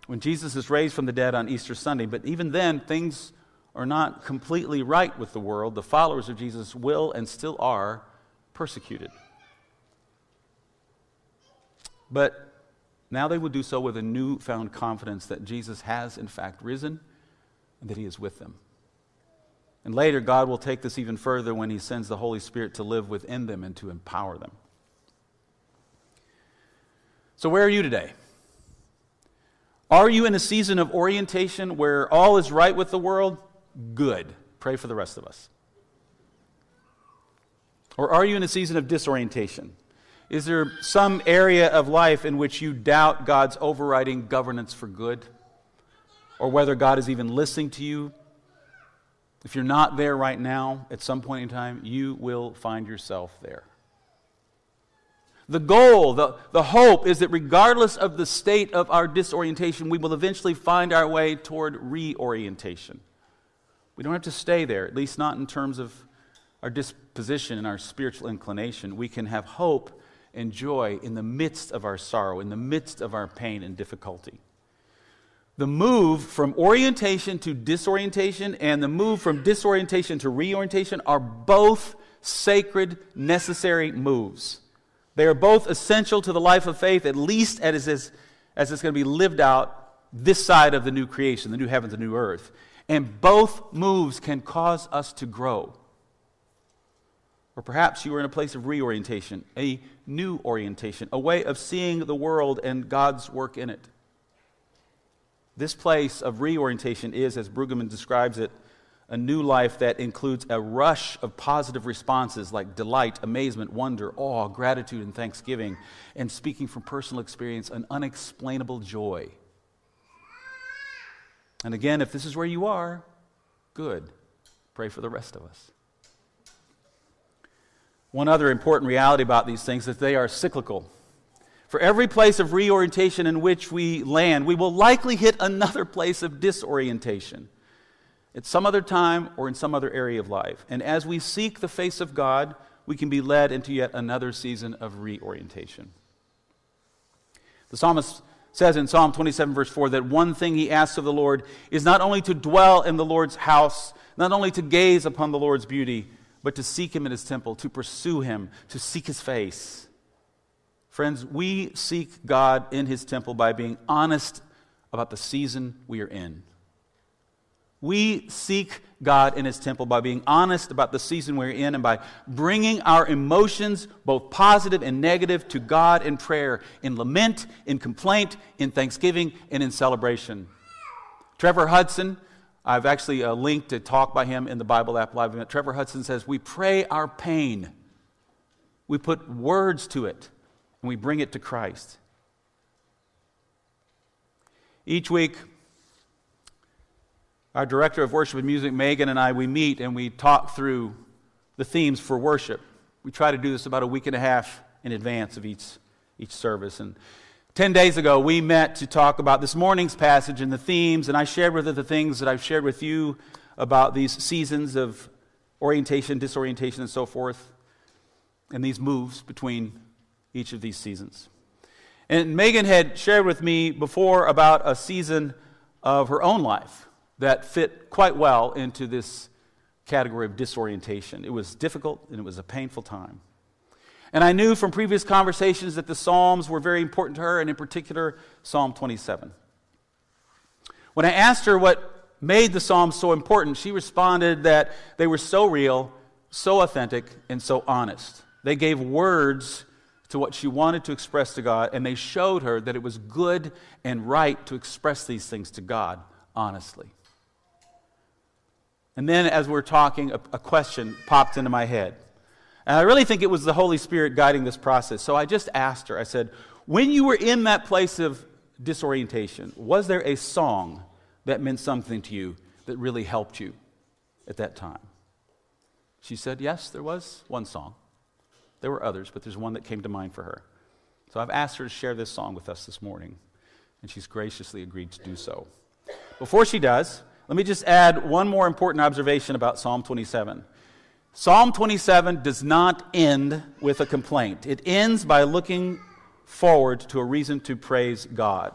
when 0.06 0.18
Jesus 0.18 0.56
is 0.56 0.70
raised 0.70 0.94
from 0.94 1.04
the 1.04 1.12
dead 1.12 1.34
on 1.34 1.48
Easter 1.48 1.74
Sunday. 1.74 2.06
But 2.06 2.24
even 2.24 2.52
then, 2.52 2.80
things 2.80 3.32
are 3.74 3.84
not 3.84 4.24
completely 4.24 4.82
right 4.82 5.16
with 5.18 5.34
the 5.34 5.40
world. 5.40 5.74
The 5.74 5.82
followers 5.82 6.30
of 6.30 6.38
Jesus 6.38 6.74
will 6.74 7.12
and 7.12 7.28
still 7.28 7.56
are 7.58 8.02
persecuted. 8.54 9.10
But 12.10 12.50
now 13.10 13.28
they 13.28 13.36
will 13.36 13.50
do 13.50 13.62
so 13.62 13.78
with 13.78 13.98
a 13.98 14.02
newfound 14.02 14.72
confidence 14.72 15.26
that 15.26 15.44
Jesus 15.44 15.82
has, 15.82 16.16
in 16.16 16.28
fact, 16.28 16.62
risen 16.62 16.98
and 17.82 17.90
that 17.90 17.98
he 17.98 18.06
is 18.06 18.18
with 18.18 18.38
them. 18.38 18.54
And 19.84 19.94
later, 19.94 20.20
God 20.20 20.48
will 20.48 20.56
take 20.56 20.80
this 20.80 20.98
even 20.98 21.18
further 21.18 21.52
when 21.52 21.68
he 21.68 21.78
sends 21.78 22.08
the 22.08 22.16
Holy 22.16 22.40
Spirit 22.40 22.72
to 22.74 22.82
live 22.82 23.10
within 23.10 23.44
them 23.44 23.62
and 23.62 23.76
to 23.76 23.90
empower 23.90 24.38
them. 24.38 24.52
So, 27.36 27.48
where 27.48 27.64
are 27.64 27.68
you 27.68 27.82
today? 27.82 28.12
Are 29.90 30.08
you 30.08 30.26
in 30.26 30.34
a 30.34 30.38
season 30.38 30.78
of 30.78 30.92
orientation 30.92 31.76
where 31.76 32.12
all 32.12 32.36
is 32.38 32.50
right 32.50 32.74
with 32.74 32.90
the 32.90 32.98
world? 32.98 33.38
Good. 33.94 34.32
Pray 34.60 34.76
for 34.76 34.86
the 34.86 34.94
rest 34.94 35.18
of 35.18 35.24
us. 35.24 35.48
Or 37.96 38.12
are 38.12 38.24
you 38.24 38.36
in 38.36 38.42
a 38.42 38.48
season 38.48 38.76
of 38.76 38.88
disorientation? 38.88 39.76
Is 40.30 40.46
there 40.46 40.72
some 40.80 41.22
area 41.26 41.68
of 41.68 41.86
life 41.86 42.24
in 42.24 42.38
which 42.38 42.60
you 42.62 42.72
doubt 42.72 43.26
God's 43.26 43.56
overriding 43.60 44.26
governance 44.26 44.72
for 44.72 44.86
good? 44.86 45.24
or 46.38 46.50
whether 46.50 46.74
God 46.74 46.98
is 46.98 47.08
even 47.08 47.28
listening 47.28 47.70
to 47.70 47.84
you. 47.84 48.12
If 49.44 49.54
you're 49.54 49.64
not 49.64 49.96
there 49.96 50.16
right 50.16 50.38
now, 50.38 50.86
at 50.90 51.02
some 51.02 51.20
point 51.20 51.44
in 51.44 51.48
time, 51.48 51.80
you 51.84 52.14
will 52.14 52.54
find 52.54 52.86
yourself 52.86 53.36
there. 53.42 53.62
The 55.48 55.60
goal, 55.60 56.14
the, 56.14 56.36
the 56.52 56.62
hope 56.62 57.06
is 57.06 57.18
that 57.18 57.28
regardless 57.28 57.96
of 57.96 58.16
the 58.16 58.24
state 58.24 58.72
of 58.72 58.90
our 58.90 59.06
disorientation, 59.06 59.90
we 59.90 59.98
will 59.98 60.14
eventually 60.14 60.54
find 60.54 60.92
our 60.92 61.06
way 61.06 61.36
toward 61.36 61.76
reorientation. 61.76 63.00
We 63.96 64.02
don't 64.02 64.12
have 64.12 64.22
to 64.22 64.30
stay 64.30 64.64
there, 64.64 64.86
at 64.86 64.94
least 64.94 65.18
not 65.18 65.36
in 65.36 65.46
terms 65.46 65.78
of 65.78 65.92
our 66.62 66.70
disposition 66.70 67.58
and 67.58 67.66
our 67.66 67.76
spiritual 67.76 68.28
inclination. 68.28 68.96
We 68.96 69.08
can 69.08 69.26
have 69.26 69.44
hope 69.44 70.00
and 70.32 70.50
joy 70.50 70.98
in 71.02 71.14
the 71.14 71.22
midst 71.22 71.72
of 71.72 71.84
our 71.84 71.98
sorrow, 71.98 72.40
in 72.40 72.48
the 72.48 72.56
midst 72.56 73.00
of 73.00 73.14
our 73.14 73.28
pain 73.28 73.62
and 73.62 73.76
difficulty. 73.76 74.40
The 75.56 75.66
move 75.66 76.24
from 76.24 76.54
orientation 76.54 77.38
to 77.40 77.54
disorientation 77.54 78.56
and 78.56 78.82
the 78.82 78.88
move 78.88 79.22
from 79.22 79.44
disorientation 79.44 80.18
to 80.20 80.30
reorientation 80.30 81.00
are 81.06 81.20
both 81.20 81.94
sacred, 82.22 82.98
necessary 83.14 83.92
moves. 83.92 84.60
They 85.16 85.26
are 85.26 85.34
both 85.34 85.68
essential 85.68 86.20
to 86.22 86.32
the 86.32 86.40
life 86.40 86.66
of 86.66 86.78
faith, 86.78 87.06
at 87.06 87.16
least 87.16 87.60
as, 87.60 87.86
as, 87.86 88.10
it's 88.56 88.82
going 88.82 88.92
to 88.92 88.98
be 88.98 89.04
lived 89.04 89.40
out 89.40 89.92
this 90.12 90.44
side 90.44 90.74
of 90.74 90.84
the 90.84 90.90
new 90.90 91.06
creation, 91.06 91.50
the 91.50 91.56
new 91.56 91.66
heavens 91.66 91.92
and 91.92 92.02
new 92.02 92.14
earth. 92.14 92.50
And 92.88 93.20
both 93.20 93.72
moves 93.72 94.20
can 94.20 94.40
cause 94.40 94.88
us 94.92 95.12
to 95.14 95.26
grow. 95.26 95.74
Or 97.56 97.62
perhaps 97.62 98.04
you 98.04 98.14
are 98.14 98.18
in 98.18 98.26
a 98.26 98.30
place 98.30 98.54
of 98.54 98.66
reorientation, 98.66 99.44
a 99.56 99.80
new 100.06 100.40
orientation, 100.44 101.08
a 101.12 101.18
way 101.18 101.44
of 101.44 101.56
seeing 101.56 102.00
the 102.00 102.14
world 102.14 102.60
and 102.64 102.88
God's 102.88 103.30
work 103.30 103.56
in 103.56 103.70
it. 103.70 103.88
This 105.56 105.74
place 105.74 106.20
of 106.20 106.40
reorientation 106.40 107.14
is, 107.14 107.36
as 107.36 107.48
Brueggemann 107.48 107.88
describes 107.88 108.38
it, 108.38 108.50
a 109.14 109.16
new 109.16 109.42
life 109.42 109.78
that 109.78 110.00
includes 110.00 110.44
a 110.50 110.60
rush 110.60 111.16
of 111.22 111.36
positive 111.36 111.86
responses 111.86 112.52
like 112.52 112.74
delight, 112.74 113.20
amazement, 113.22 113.72
wonder, 113.72 114.12
awe, 114.16 114.48
gratitude, 114.48 115.04
and 115.04 115.14
thanksgiving, 115.14 115.76
and 116.16 116.28
speaking 116.28 116.66
from 116.66 116.82
personal 116.82 117.20
experience, 117.20 117.70
an 117.70 117.86
unexplainable 117.92 118.80
joy. 118.80 119.28
And 121.62 121.74
again, 121.74 122.02
if 122.02 122.10
this 122.10 122.24
is 122.24 122.34
where 122.34 122.44
you 122.44 122.66
are, 122.66 123.04
good. 123.72 124.10
Pray 124.74 124.88
for 124.88 125.00
the 125.00 125.08
rest 125.08 125.36
of 125.36 125.44
us. 125.44 125.70
One 128.10 128.26
other 128.26 128.50
important 128.50 128.88
reality 128.88 129.22
about 129.22 129.46
these 129.46 129.62
things 129.62 129.86
is 129.86 129.96
that 129.96 130.04
they 130.04 130.16
are 130.16 130.26
cyclical. 130.26 130.90
For 131.68 131.78
every 131.78 132.08
place 132.08 132.40
of 132.40 132.52
reorientation 132.52 133.28
in 133.28 133.40
which 133.40 133.70
we 133.70 134.02
land, 134.02 134.44
we 134.44 134.56
will 134.56 134.74
likely 134.74 135.14
hit 135.14 135.36
another 135.38 135.84
place 135.84 136.24
of 136.24 136.40
disorientation 136.40 137.48
at 138.34 138.44
some 138.44 138.66
other 138.66 138.82
time 138.82 139.30
or 139.36 139.48
in 139.48 139.54
some 139.54 139.74
other 139.74 139.90
area 139.90 140.20
of 140.20 140.28
life. 140.28 140.64
And 140.68 140.82
as 140.82 141.06
we 141.06 141.18
seek 141.18 141.60
the 141.60 141.68
face 141.68 142.00
of 142.00 142.14
God, 142.14 142.54
we 142.86 142.96
can 142.96 143.08
be 143.08 143.20
led 143.20 143.52
into 143.52 143.72
yet 143.72 143.90
another 143.94 144.32
season 144.32 144.74
of 144.74 145.00
reorientation. 145.00 145.92
The 147.70 147.76
psalmist 147.76 148.22
says 148.52 148.76
in 148.76 148.86
Psalm 148.86 149.12
27, 149.12 149.54
verse 149.54 149.70
4, 149.70 149.90
that 149.90 150.04
one 150.04 150.34
thing 150.34 150.56
he 150.56 150.70
asks 150.70 150.98
of 150.98 151.04
the 151.04 151.12
Lord 151.12 151.44
is 151.70 151.84
not 151.84 152.00
only 152.00 152.20
to 152.22 152.34
dwell 152.34 152.82
in 152.82 152.96
the 152.96 153.04
Lord's 153.04 153.36
house, 153.36 153.92
not 154.16 154.32
only 154.32 154.50
to 154.52 154.62
gaze 154.62 155.06
upon 155.06 155.32
the 155.32 155.38
Lord's 155.38 155.66
beauty, 155.66 156.06
but 156.42 156.54
to 156.56 156.62
seek 156.62 156.94
him 156.94 157.06
in 157.06 157.10
his 157.10 157.24
temple, 157.24 157.56
to 157.56 157.68
pursue 157.68 158.20
him, 158.20 158.50
to 158.68 158.78
seek 158.78 159.06
his 159.06 159.20
face. 159.20 159.88
Friends, 160.88 161.26
we 161.26 161.72
seek 161.74 162.24
God 162.24 162.72
in 162.72 162.86
his 162.86 163.04
temple 163.04 163.34
by 163.34 163.52
being 163.52 163.76
honest 163.88 164.42
about 164.92 165.10
the 165.10 165.16
season 165.16 165.74
we 165.88 166.00
are 166.00 166.06
in. 166.06 166.44
We 167.84 168.30
seek 168.30 168.80
God 169.02 169.36
in 169.36 169.44
His 169.44 169.58
temple 169.58 169.84
by 169.84 170.00
being 170.00 170.22
honest 170.26 170.70
about 170.70 170.90
the 170.90 170.98
season 170.98 171.36
we're 171.36 171.50
in 171.50 171.74
and 171.74 171.82
by 171.82 171.98
bringing 172.26 172.80
our 172.80 173.06
emotions, 173.06 173.88
both 174.06 174.30
positive 174.30 174.82
and 174.82 175.02
negative, 175.02 175.46
to 175.48 175.58
God 175.58 176.06
in 176.06 176.16
prayer, 176.16 176.62
in 176.82 176.96
lament, 176.96 177.46
in 177.66 177.78
complaint, 177.78 178.38
in 178.56 178.70
thanksgiving, 178.70 179.34
and 179.50 179.62
in 179.62 179.70
celebration. 179.70 180.48
Trevor 181.36 181.66
Hudson, 181.66 182.16
I've 182.64 182.86
actually 182.86 183.22
uh, 183.22 183.34
linked 183.34 183.70
a 183.74 183.80
talk 183.80 184.14
by 184.14 184.24
him 184.24 184.48
in 184.48 184.56
the 184.56 184.64
Bible 184.64 184.96
app 184.96 185.14
live 185.14 185.34
event. 185.34 185.50
Trevor 185.50 185.74
Hudson 185.74 186.04
says, 186.04 186.26
We 186.26 186.38
pray 186.38 186.86
our 186.86 187.06
pain, 187.06 187.70
we 188.88 188.96
put 188.96 189.28
words 189.28 189.86
to 189.88 190.06
it, 190.06 190.30
and 190.80 190.88
we 190.88 190.96
bring 190.96 191.20
it 191.20 191.32
to 191.32 191.38
Christ. 191.38 191.98
Each 194.86 195.10
week, 195.10 195.36
our 197.54 197.64
director 197.64 198.02
of 198.02 198.12
worship 198.12 198.38
and 198.38 198.46
music, 198.46 198.72
Megan, 198.72 199.08
and 199.08 199.18
I, 199.18 199.32
we 199.32 199.46
meet 199.46 199.80
and 199.80 199.94
we 199.94 200.10
talk 200.10 200.56
through 200.56 200.94
the 201.56 201.64
themes 201.64 202.00
for 202.00 202.18
worship. 202.18 202.60
We 203.04 203.12
try 203.12 203.30
to 203.30 203.38
do 203.38 203.52
this 203.52 203.66
about 203.66 203.84
a 203.84 203.86
week 203.86 204.06
and 204.06 204.16
a 204.16 204.18
half 204.18 204.60
in 204.82 204.90
advance 204.90 205.36
of 205.36 205.46
each, 205.46 205.64
each 206.18 206.32
service. 206.32 206.80
And 206.80 206.96
10 207.54 207.72
days 207.72 207.96
ago, 207.96 208.18
we 208.18 208.40
met 208.40 208.74
to 208.76 208.88
talk 208.88 209.20
about 209.20 209.40
this 209.40 209.54
morning's 209.54 209.94
passage 209.94 210.40
and 210.40 210.52
the 210.52 210.58
themes, 210.58 211.08
and 211.08 211.16
I 211.16 211.22
shared 211.22 211.54
with 211.54 211.66
her 211.66 211.72
the 211.72 211.84
things 211.84 212.18
that 212.18 212.28
I've 212.28 212.42
shared 212.42 212.64
with 212.64 212.82
you 212.82 213.16
about 213.56 213.94
these 213.94 214.10
seasons 214.10 214.74
of 214.74 215.08
orientation, 215.62 216.18
disorientation, 216.18 216.80
and 216.80 216.90
so 216.90 217.06
forth, 217.06 217.52
and 218.50 218.64
these 218.64 218.80
moves 218.80 219.22
between 219.22 219.78
each 220.32 220.52
of 220.52 220.60
these 220.60 220.76
seasons. 220.76 221.28
And 222.08 222.34
Megan 222.34 222.66
had 222.66 222.98
shared 222.98 223.24
with 223.24 223.42
me 223.42 223.70
before 223.70 224.26
about 224.26 224.62
a 224.64 224.74
season 224.74 225.34
of 225.84 226.08
her 226.08 226.20
own 226.20 226.42
life 226.42 226.88
that 227.18 227.44
fit 227.44 227.90
quite 227.90 228.16
well 228.16 228.52
into 228.52 228.86
this 228.86 229.28
category 229.86 230.26
of 230.26 230.36
disorientation. 230.36 231.24
It 231.24 231.32
was 231.32 231.54
difficult 231.54 232.06
and 232.10 232.18
it 232.18 232.22
was 232.22 232.38
a 232.38 232.42
painful 232.42 232.82
time. 232.82 233.20
And 234.12 234.22
I 234.22 234.32
knew 234.32 234.54
from 234.54 234.70
previous 234.70 235.04
conversations 235.04 235.74
that 235.74 235.86
the 235.86 235.94
Psalms 235.94 236.48
were 236.48 236.60
very 236.60 236.80
important 236.80 237.16
to 237.16 237.22
her, 237.22 237.40
and 237.40 237.50
in 237.50 237.56
particular, 237.56 238.16
Psalm 238.44 238.72
27. 238.72 239.32
When 240.94 241.04
I 241.04 241.10
asked 241.12 241.46
her 241.46 241.58
what 241.58 242.08
made 242.20 242.52
the 242.52 242.60
Psalms 242.60 242.94
so 242.94 243.12
important, 243.12 243.56
she 243.56 243.72
responded 243.72 244.44
that 244.44 244.70
they 244.98 245.08
were 245.08 245.18
so 245.18 245.46
real, 245.46 245.92
so 246.30 246.60
authentic, 246.60 247.06
and 247.28 247.42
so 247.42 247.64
honest. 247.66 248.22
They 248.44 248.54
gave 248.54 248.78
words 248.78 249.64
to 250.10 250.18
what 250.20 250.32
she 250.32 250.46
wanted 250.46 250.84
to 250.84 250.92
express 250.92 251.34
to 251.34 251.42
God, 251.42 251.70
and 251.72 251.84
they 251.84 251.96
showed 251.96 252.44
her 252.44 252.60
that 252.60 252.76
it 252.76 252.82
was 252.84 252.98
good 252.98 253.50
and 253.82 254.08
right 254.08 254.44
to 254.46 254.54
express 254.54 255.08
these 255.08 255.26
things 255.26 255.50
to 255.52 255.60
God 255.60 255.98
honestly. 256.36 256.86
And 258.96 259.08
then, 259.08 259.26
as 259.26 259.48
we're 259.48 259.62
talking, 259.62 260.12
a, 260.12 260.20
a, 260.32 260.38
question 260.38 260.96
popped 261.06 261.36
into 261.36 261.50
my 261.50 261.64
head. 261.64 261.96
And 262.64 262.76
I 262.76 262.82
really 262.82 263.04
think 263.04 263.22
it 263.22 263.30
was 263.30 263.44
the 263.44 263.52
Holy 263.52 263.76
Spirit 263.76 264.14
guiding 264.14 264.44
this 264.44 264.56
process. 264.56 265.02
So 265.02 265.16
I 265.16 265.26
just 265.26 265.48
asked 265.52 265.88
her, 265.88 265.98
I 265.98 266.04
said, 266.04 266.30
When 266.66 266.90
you 266.90 267.04
were 267.04 267.16
in 267.16 267.44
that 267.44 267.64
place 267.64 267.98
of 267.98 268.24
disorientation, 268.62 269.52
was 269.56 269.88
there 269.88 270.00
a 270.06 270.16
song 270.16 270.84
that 271.24 271.40
meant 271.40 271.58
something 271.58 272.02
to 272.02 272.14
you 272.14 272.36
that 272.66 272.76
really 272.78 273.02
helped 273.02 273.40
you 273.40 273.54
at 274.28 274.36
that 274.36 274.54
time? 274.54 274.78
She 276.00 276.14
said, 276.14 276.40
Yes, 276.40 276.70
there 276.70 276.82
was 276.82 277.24
one 277.26 277.46
song. 277.46 277.74
There 278.60 278.70
were 278.70 278.82
others, 278.82 279.10
but 279.12 279.22
there's 279.22 279.36
one 279.36 279.54
that 279.54 279.64
came 279.64 279.82
to 279.82 279.88
mind 279.88 280.14
for 280.14 280.22
her. 280.22 280.42
So 281.12 281.20
I've 281.20 281.30
asked 281.30 281.58
her 281.58 281.64
to 281.64 281.70
share 281.70 281.94
this 281.94 282.10
song 282.10 282.34
with 282.34 282.48
us 282.48 282.64
this 282.64 282.80
morning, 282.80 283.16
and 283.82 283.90
she's 283.90 284.06
graciously 284.06 284.62
agreed 284.62 284.92
to 284.92 285.02
do 285.02 285.16
so. 285.16 285.46
Before 286.18 286.44
she 286.44 286.58
does, 286.58 287.02
let 287.28 287.36
me 287.36 287.42
just 287.42 287.64
add 287.64 288.08
one 288.08 288.28
more 288.28 288.46
important 288.46 288.82
observation 288.82 289.34
about 289.34 289.58
Psalm 289.58 289.82
27. 289.82 290.44
Psalm 291.14 291.52
27 291.52 292.22
does 292.22 292.42
not 292.42 292.86
end 292.92 293.42
with 293.60 293.80
a 293.80 293.86
complaint, 293.86 294.46
it 294.46 294.60
ends 294.66 295.04
by 295.04 295.22
looking 295.22 295.80
forward 296.24 296.80
to 296.80 296.98
a 296.98 297.04
reason 297.04 297.40
to 297.40 297.56
praise 297.56 298.06
God. 298.06 298.52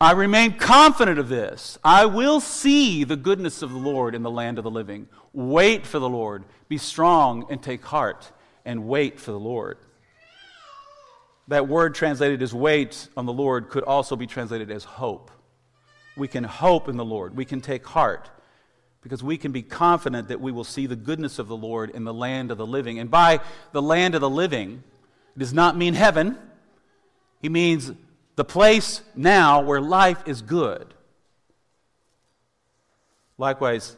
I 0.00 0.12
remain 0.12 0.58
confident 0.58 1.18
of 1.18 1.28
this. 1.28 1.78
I 1.82 2.04
will 2.04 2.40
see 2.40 3.04
the 3.04 3.16
goodness 3.16 3.62
of 3.62 3.70
the 3.70 3.78
Lord 3.78 4.14
in 4.14 4.22
the 4.22 4.30
land 4.30 4.58
of 4.58 4.64
the 4.64 4.70
living. 4.70 5.08
Wait 5.32 5.86
for 5.86 5.98
the 5.98 6.08
Lord. 6.08 6.44
Be 6.68 6.76
strong 6.76 7.46
and 7.50 7.62
take 7.62 7.82
heart 7.82 8.30
and 8.66 8.88
wait 8.88 9.18
for 9.18 9.32
the 9.32 9.38
Lord. 9.38 9.78
That 11.48 11.66
word 11.66 11.94
translated 11.94 12.42
as 12.42 12.52
wait 12.52 13.08
on 13.16 13.24
the 13.24 13.32
Lord 13.32 13.70
could 13.70 13.84
also 13.84 14.16
be 14.16 14.26
translated 14.26 14.70
as 14.70 14.84
hope 14.84 15.30
we 16.16 16.28
can 16.28 16.44
hope 16.44 16.88
in 16.88 16.96
the 16.96 17.04
Lord. 17.04 17.36
We 17.36 17.44
can 17.44 17.60
take 17.60 17.86
heart 17.86 18.30
because 19.02 19.22
we 19.22 19.36
can 19.36 19.52
be 19.52 19.62
confident 19.62 20.28
that 20.28 20.40
we 20.40 20.50
will 20.50 20.64
see 20.64 20.86
the 20.86 20.96
goodness 20.96 21.38
of 21.38 21.46
the 21.46 21.56
Lord 21.56 21.90
in 21.90 22.04
the 22.04 22.14
land 22.14 22.50
of 22.50 22.58
the 22.58 22.66
living. 22.66 22.98
And 22.98 23.10
by 23.10 23.40
the 23.72 23.82
land 23.82 24.14
of 24.14 24.20
the 24.20 24.30
living, 24.30 24.82
it 25.36 25.38
does 25.38 25.52
not 25.52 25.76
mean 25.76 25.94
heaven, 25.94 26.36
he 27.40 27.48
means 27.48 27.92
the 28.34 28.44
place 28.44 29.02
now 29.14 29.60
where 29.60 29.80
life 29.80 30.26
is 30.26 30.42
good. 30.42 30.92
Likewise, 33.38 33.96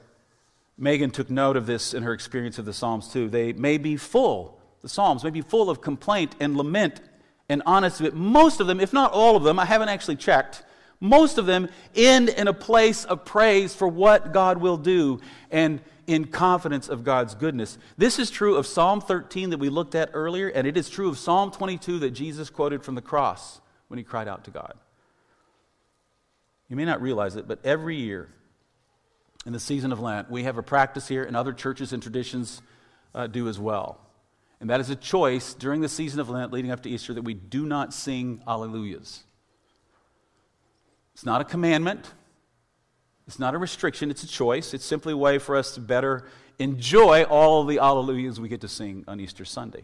Megan 0.76 1.10
took 1.10 1.30
note 1.30 1.56
of 1.56 1.66
this 1.66 1.94
in 1.94 2.02
her 2.02 2.12
experience 2.12 2.58
of 2.58 2.64
the 2.64 2.72
Psalms 2.72 3.08
too. 3.08 3.28
They 3.28 3.52
may 3.52 3.78
be 3.78 3.96
full, 3.96 4.60
the 4.82 4.88
Psalms 4.88 5.24
may 5.24 5.30
be 5.30 5.40
full 5.40 5.70
of 5.70 5.80
complaint 5.80 6.34
and 6.38 6.56
lament 6.56 7.00
and 7.48 7.62
honesty. 7.64 8.04
But 8.04 8.14
most 8.14 8.60
of 8.60 8.66
them, 8.66 8.80
if 8.80 8.92
not 8.92 9.12
all 9.12 9.36
of 9.36 9.42
them, 9.42 9.58
I 9.58 9.64
haven't 9.64 9.88
actually 9.88 10.16
checked, 10.16 10.62
most 11.00 11.38
of 11.38 11.46
them 11.46 11.68
end 11.94 12.28
in 12.28 12.48
a 12.48 12.52
place 12.52 13.04
of 13.04 13.24
praise 13.24 13.74
for 13.74 13.86
what 13.86 14.32
God 14.32 14.58
will 14.58 14.76
do 14.76 15.20
and 15.50 15.80
in 16.06 16.24
confidence 16.24 16.88
of 16.88 17.04
God's 17.04 17.34
goodness. 17.34 17.78
This 17.96 18.18
is 18.18 18.30
true 18.30 18.56
of 18.56 18.66
Psalm 18.66 19.00
13 19.00 19.50
that 19.50 19.58
we 19.58 19.68
looked 19.68 19.94
at 19.94 20.10
earlier, 20.14 20.48
and 20.48 20.66
it 20.66 20.76
is 20.76 20.88
true 20.88 21.08
of 21.08 21.18
Psalm 21.18 21.50
22 21.50 22.00
that 22.00 22.10
Jesus 22.10 22.50
quoted 22.50 22.82
from 22.82 22.94
the 22.94 23.02
cross 23.02 23.60
when 23.88 23.98
he 23.98 24.04
cried 24.04 24.26
out 24.26 24.44
to 24.44 24.50
God. 24.50 24.74
You 26.68 26.76
may 26.76 26.84
not 26.84 27.00
realize 27.00 27.36
it, 27.36 27.46
but 27.46 27.60
every 27.64 27.96
year 27.96 28.28
in 29.46 29.52
the 29.52 29.60
season 29.60 29.92
of 29.92 30.00
Lent, 30.00 30.30
we 30.30 30.44
have 30.44 30.58
a 30.58 30.62
practice 30.62 31.08
here, 31.08 31.24
and 31.24 31.36
other 31.36 31.52
churches 31.52 31.92
and 31.92 32.02
traditions 32.02 32.60
uh, 33.14 33.26
do 33.26 33.48
as 33.48 33.58
well. 33.58 34.00
And 34.60 34.70
that 34.70 34.80
is 34.80 34.90
a 34.90 34.96
choice 34.96 35.54
during 35.54 35.80
the 35.80 35.88
season 35.88 36.20
of 36.20 36.28
Lent 36.28 36.52
leading 36.52 36.70
up 36.70 36.82
to 36.82 36.90
Easter 36.90 37.14
that 37.14 37.22
we 37.22 37.34
do 37.34 37.64
not 37.64 37.94
sing 37.94 38.42
Alleluias. 38.46 39.22
It's 41.18 41.26
not 41.26 41.40
a 41.40 41.44
commandment, 41.44 42.14
it's 43.26 43.40
not 43.40 43.52
a 43.52 43.58
restriction, 43.58 44.08
it's 44.08 44.22
a 44.22 44.28
choice. 44.28 44.72
It's 44.72 44.84
simply 44.84 45.14
a 45.14 45.16
way 45.16 45.38
for 45.38 45.56
us 45.56 45.74
to 45.74 45.80
better 45.80 46.22
enjoy 46.60 47.24
all 47.24 47.64
the 47.64 47.78
Alleluias 47.78 48.38
we 48.38 48.48
get 48.48 48.60
to 48.60 48.68
sing 48.68 49.02
on 49.08 49.18
Easter 49.18 49.44
Sunday. 49.44 49.82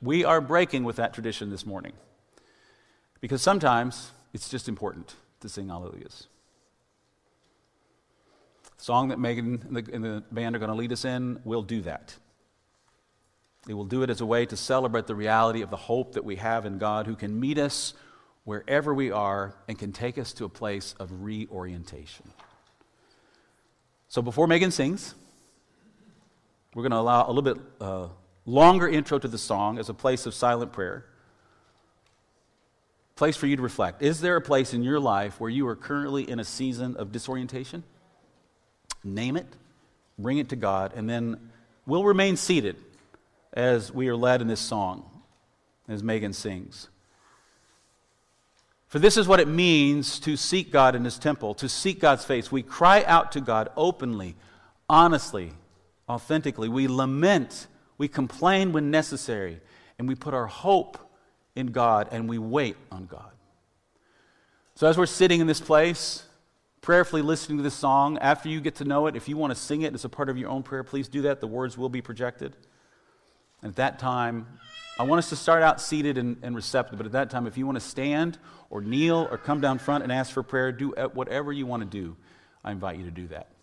We 0.00 0.24
are 0.24 0.40
breaking 0.40 0.84
with 0.84 0.96
that 0.96 1.12
tradition 1.12 1.50
this 1.50 1.66
morning 1.66 1.92
because 3.20 3.42
sometimes 3.42 4.12
it's 4.32 4.48
just 4.48 4.66
important 4.66 5.14
to 5.40 5.50
sing 5.50 5.66
Alleluias. 5.66 6.26
The 8.78 8.82
song 8.82 9.08
that 9.08 9.18
Megan 9.18 9.62
and 9.68 9.76
the, 9.76 9.92
and 9.92 10.02
the 10.02 10.24
band 10.32 10.56
are 10.56 10.58
going 10.58 10.70
to 10.70 10.74
lead 10.74 10.92
us 10.92 11.04
in 11.04 11.38
will 11.44 11.60
do 11.60 11.82
that. 11.82 12.16
They 13.66 13.74
will 13.74 13.84
do 13.84 14.02
it 14.02 14.08
as 14.08 14.22
a 14.22 14.26
way 14.26 14.46
to 14.46 14.56
celebrate 14.56 15.06
the 15.06 15.14
reality 15.14 15.60
of 15.60 15.68
the 15.68 15.76
hope 15.76 16.14
that 16.14 16.24
we 16.24 16.36
have 16.36 16.64
in 16.64 16.78
God 16.78 17.06
who 17.06 17.14
can 17.14 17.38
meet 17.38 17.58
us 17.58 17.92
wherever 18.44 18.94
we 18.94 19.10
are 19.10 19.54
and 19.68 19.78
can 19.78 19.92
take 19.92 20.18
us 20.18 20.32
to 20.34 20.44
a 20.44 20.48
place 20.48 20.94
of 21.00 21.22
reorientation. 21.22 22.28
So 24.08 24.22
before 24.22 24.46
Megan 24.46 24.70
sings, 24.70 25.14
we're 26.74 26.82
going 26.82 26.92
to 26.92 26.98
allow 26.98 27.26
a 27.26 27.32
little 27.32 27.42
bit 27.42 27.58
uh, 27.80 28.08
longer 28.46 28.88
intro 28.88 29.18
to 29.18 29.28
the 29.28 29.38
song 29.38 29.78
as 29.78 29.88
a 29.88 29.94
place 29.94 30.26
of 30.26 30.34
silent 30.34 30.72
prayer. 30.72 31.06
Place 33.16 33.36
for 33.36 33.46
you 33.46 33.56
to 33.56 33.62
reflect. 33.62 34.02
Is 34.02 34.20
there 34.20 34.36
a 34.36 34.40
place 34.40 34.74
in 34.74 34.82
your 34.82 35.00
life 35.00 35.40
where 35.40 35.50
you 35.50 35.66
are 35.68 35.76
currently 35.76 36.28
in 36.28 36.40
a 36.40 36.44
season 36.44 36.96
of 36.96 37.12
disorientation? 37.12 37.84
Name 39.04 39.36
it, 39.36 39.46
bring 40.18 40.38
it 40.38 40.48
to 40.48 40.56
God, 40.56 40.92
and 40.96 41.08
then 41.08 41.50
we'll 41.86 42.04
remain 42.04 42.36
seated 42.36 42.76
as 43.52 43.92
we 43.92 44.08
are 44.08 44.16
led 44.16 44.40
in 44.40 44.48
this 44.48 44.60
song, 44.60 45.08
as 45.88 46.02
Megan 46.02 46.32
sings. 46.32 46.88
For 48.94 49.00
this 49.00 49.16
is 49.16 49.26
what 49.26 49.40
it 49.40 49.48
means 49.48 50.20
to 50.20 50.36
seek 50.36 50.70
God 50.70 50.94
in 50.94 51.04
His 51.04 51.18
temple, 51.18 51.52
to 51.54 51.68
seek 51.68 51.98
God's 51.98 52.24
face. 52.24 52.52
We 52.52 52.62
cry 52.62 53.02
out 53.02 53.32
to 53.32 53.40
God 53.40 53.70
openly, 53.76 54.36
honestly, 54.88 55.50
authentically. 56.08 56.68
We 56.68 56.86
lament, 56.86 57.66
we 57.98 58.06
complain 58.06 58.70
when 58.70 58.92
necessary, 58.92 59.60
and 59.98 60.06
we 60.06 60.14
put 60.14 60.32
our 60.32 60.46
hope 60.46 60.96
in 61.56 61.72
God 61.72 62.06
and 62.12 62.28
we 62.28 62.38
wait 62.38 62.76
on 62.92 63.06
God. 63.06 63.32
So, 64.76 64.86
as 64.86 64.96
we're 64.96 65.06
sitting 65.06 65.40
in 65.40 65.48
this 65.48 65.60
place, 65.60 66.22
prayerfully 66.80 67.22
listening 67.22 67.58
to 67.58 67.64
this 67.64 67.74
song, 67.74 68.16
after 68.18 68.48
you 68.48 68.60
get 68.60 68.76
to 68.76 68.84
know 68.84 69.08
it, 69.08 69.16
if 69.16 69.28
you 69.28 69.36
want 69.36 69.50
to 69.50 69.58
sing 69.58 69.82
it 69.82 69.92
as 69.92 70.04
a 70.04 70.08
part 70.08 70.28
of 70.28 70.38
your 70.38 70.50
own 70.50 70.62
prayer, 70.62 70.84
please 70.84 71.08
do 71.08 71.22
that. 71.22 71.40
The 71.40 71.48
words 71.48 71.76
will 71.76 71.88
be 71.88 72.00
projected. 72.00 72.54
And 73.60 73.70
at 73.70 73.76
that 73.76 73.98
time, 73.98 74.46
I 74.96 75.02
want 75.02 75.18
us 75.18 75.28
to 75.30 75.36
start 75.36 75.64
out 75.64 75.80
seated 75.80 76.18
and, 76.18 76.36
and, 76.42 76.54
receptive, 76.54 76.98
but 76.98 77.06
at 77.06 77.12
that 77.12 77.28
time, 77.28 77.48
if 77.48 77.58
you 77.58 77.66
want 77.66 77.74
to 77.74 77.84
stand 77.84 78.38
or 78.74 78.80
kneel 78.80 79.28
or 79.30 79.38
come 79.38 79.60
down 79.60 79.78
front 79.78 80.02
and 80.02 80.12
ask 80.12 80.32
for 80.32 80.42
prayer, 80.42 80.72
do 80.72 80.92
uh, 80.96 81.06
whatever 81.06 81.52
you 81.52 81.64
want 81.64 81.80
to 81.80 81.88
do. 81.88 82.16
I 82.64 82.72
invite 82.72 82.98
you 82.98 83.04
to 83.04 83.10
do 83.12 83.28
that. 83.28 83.53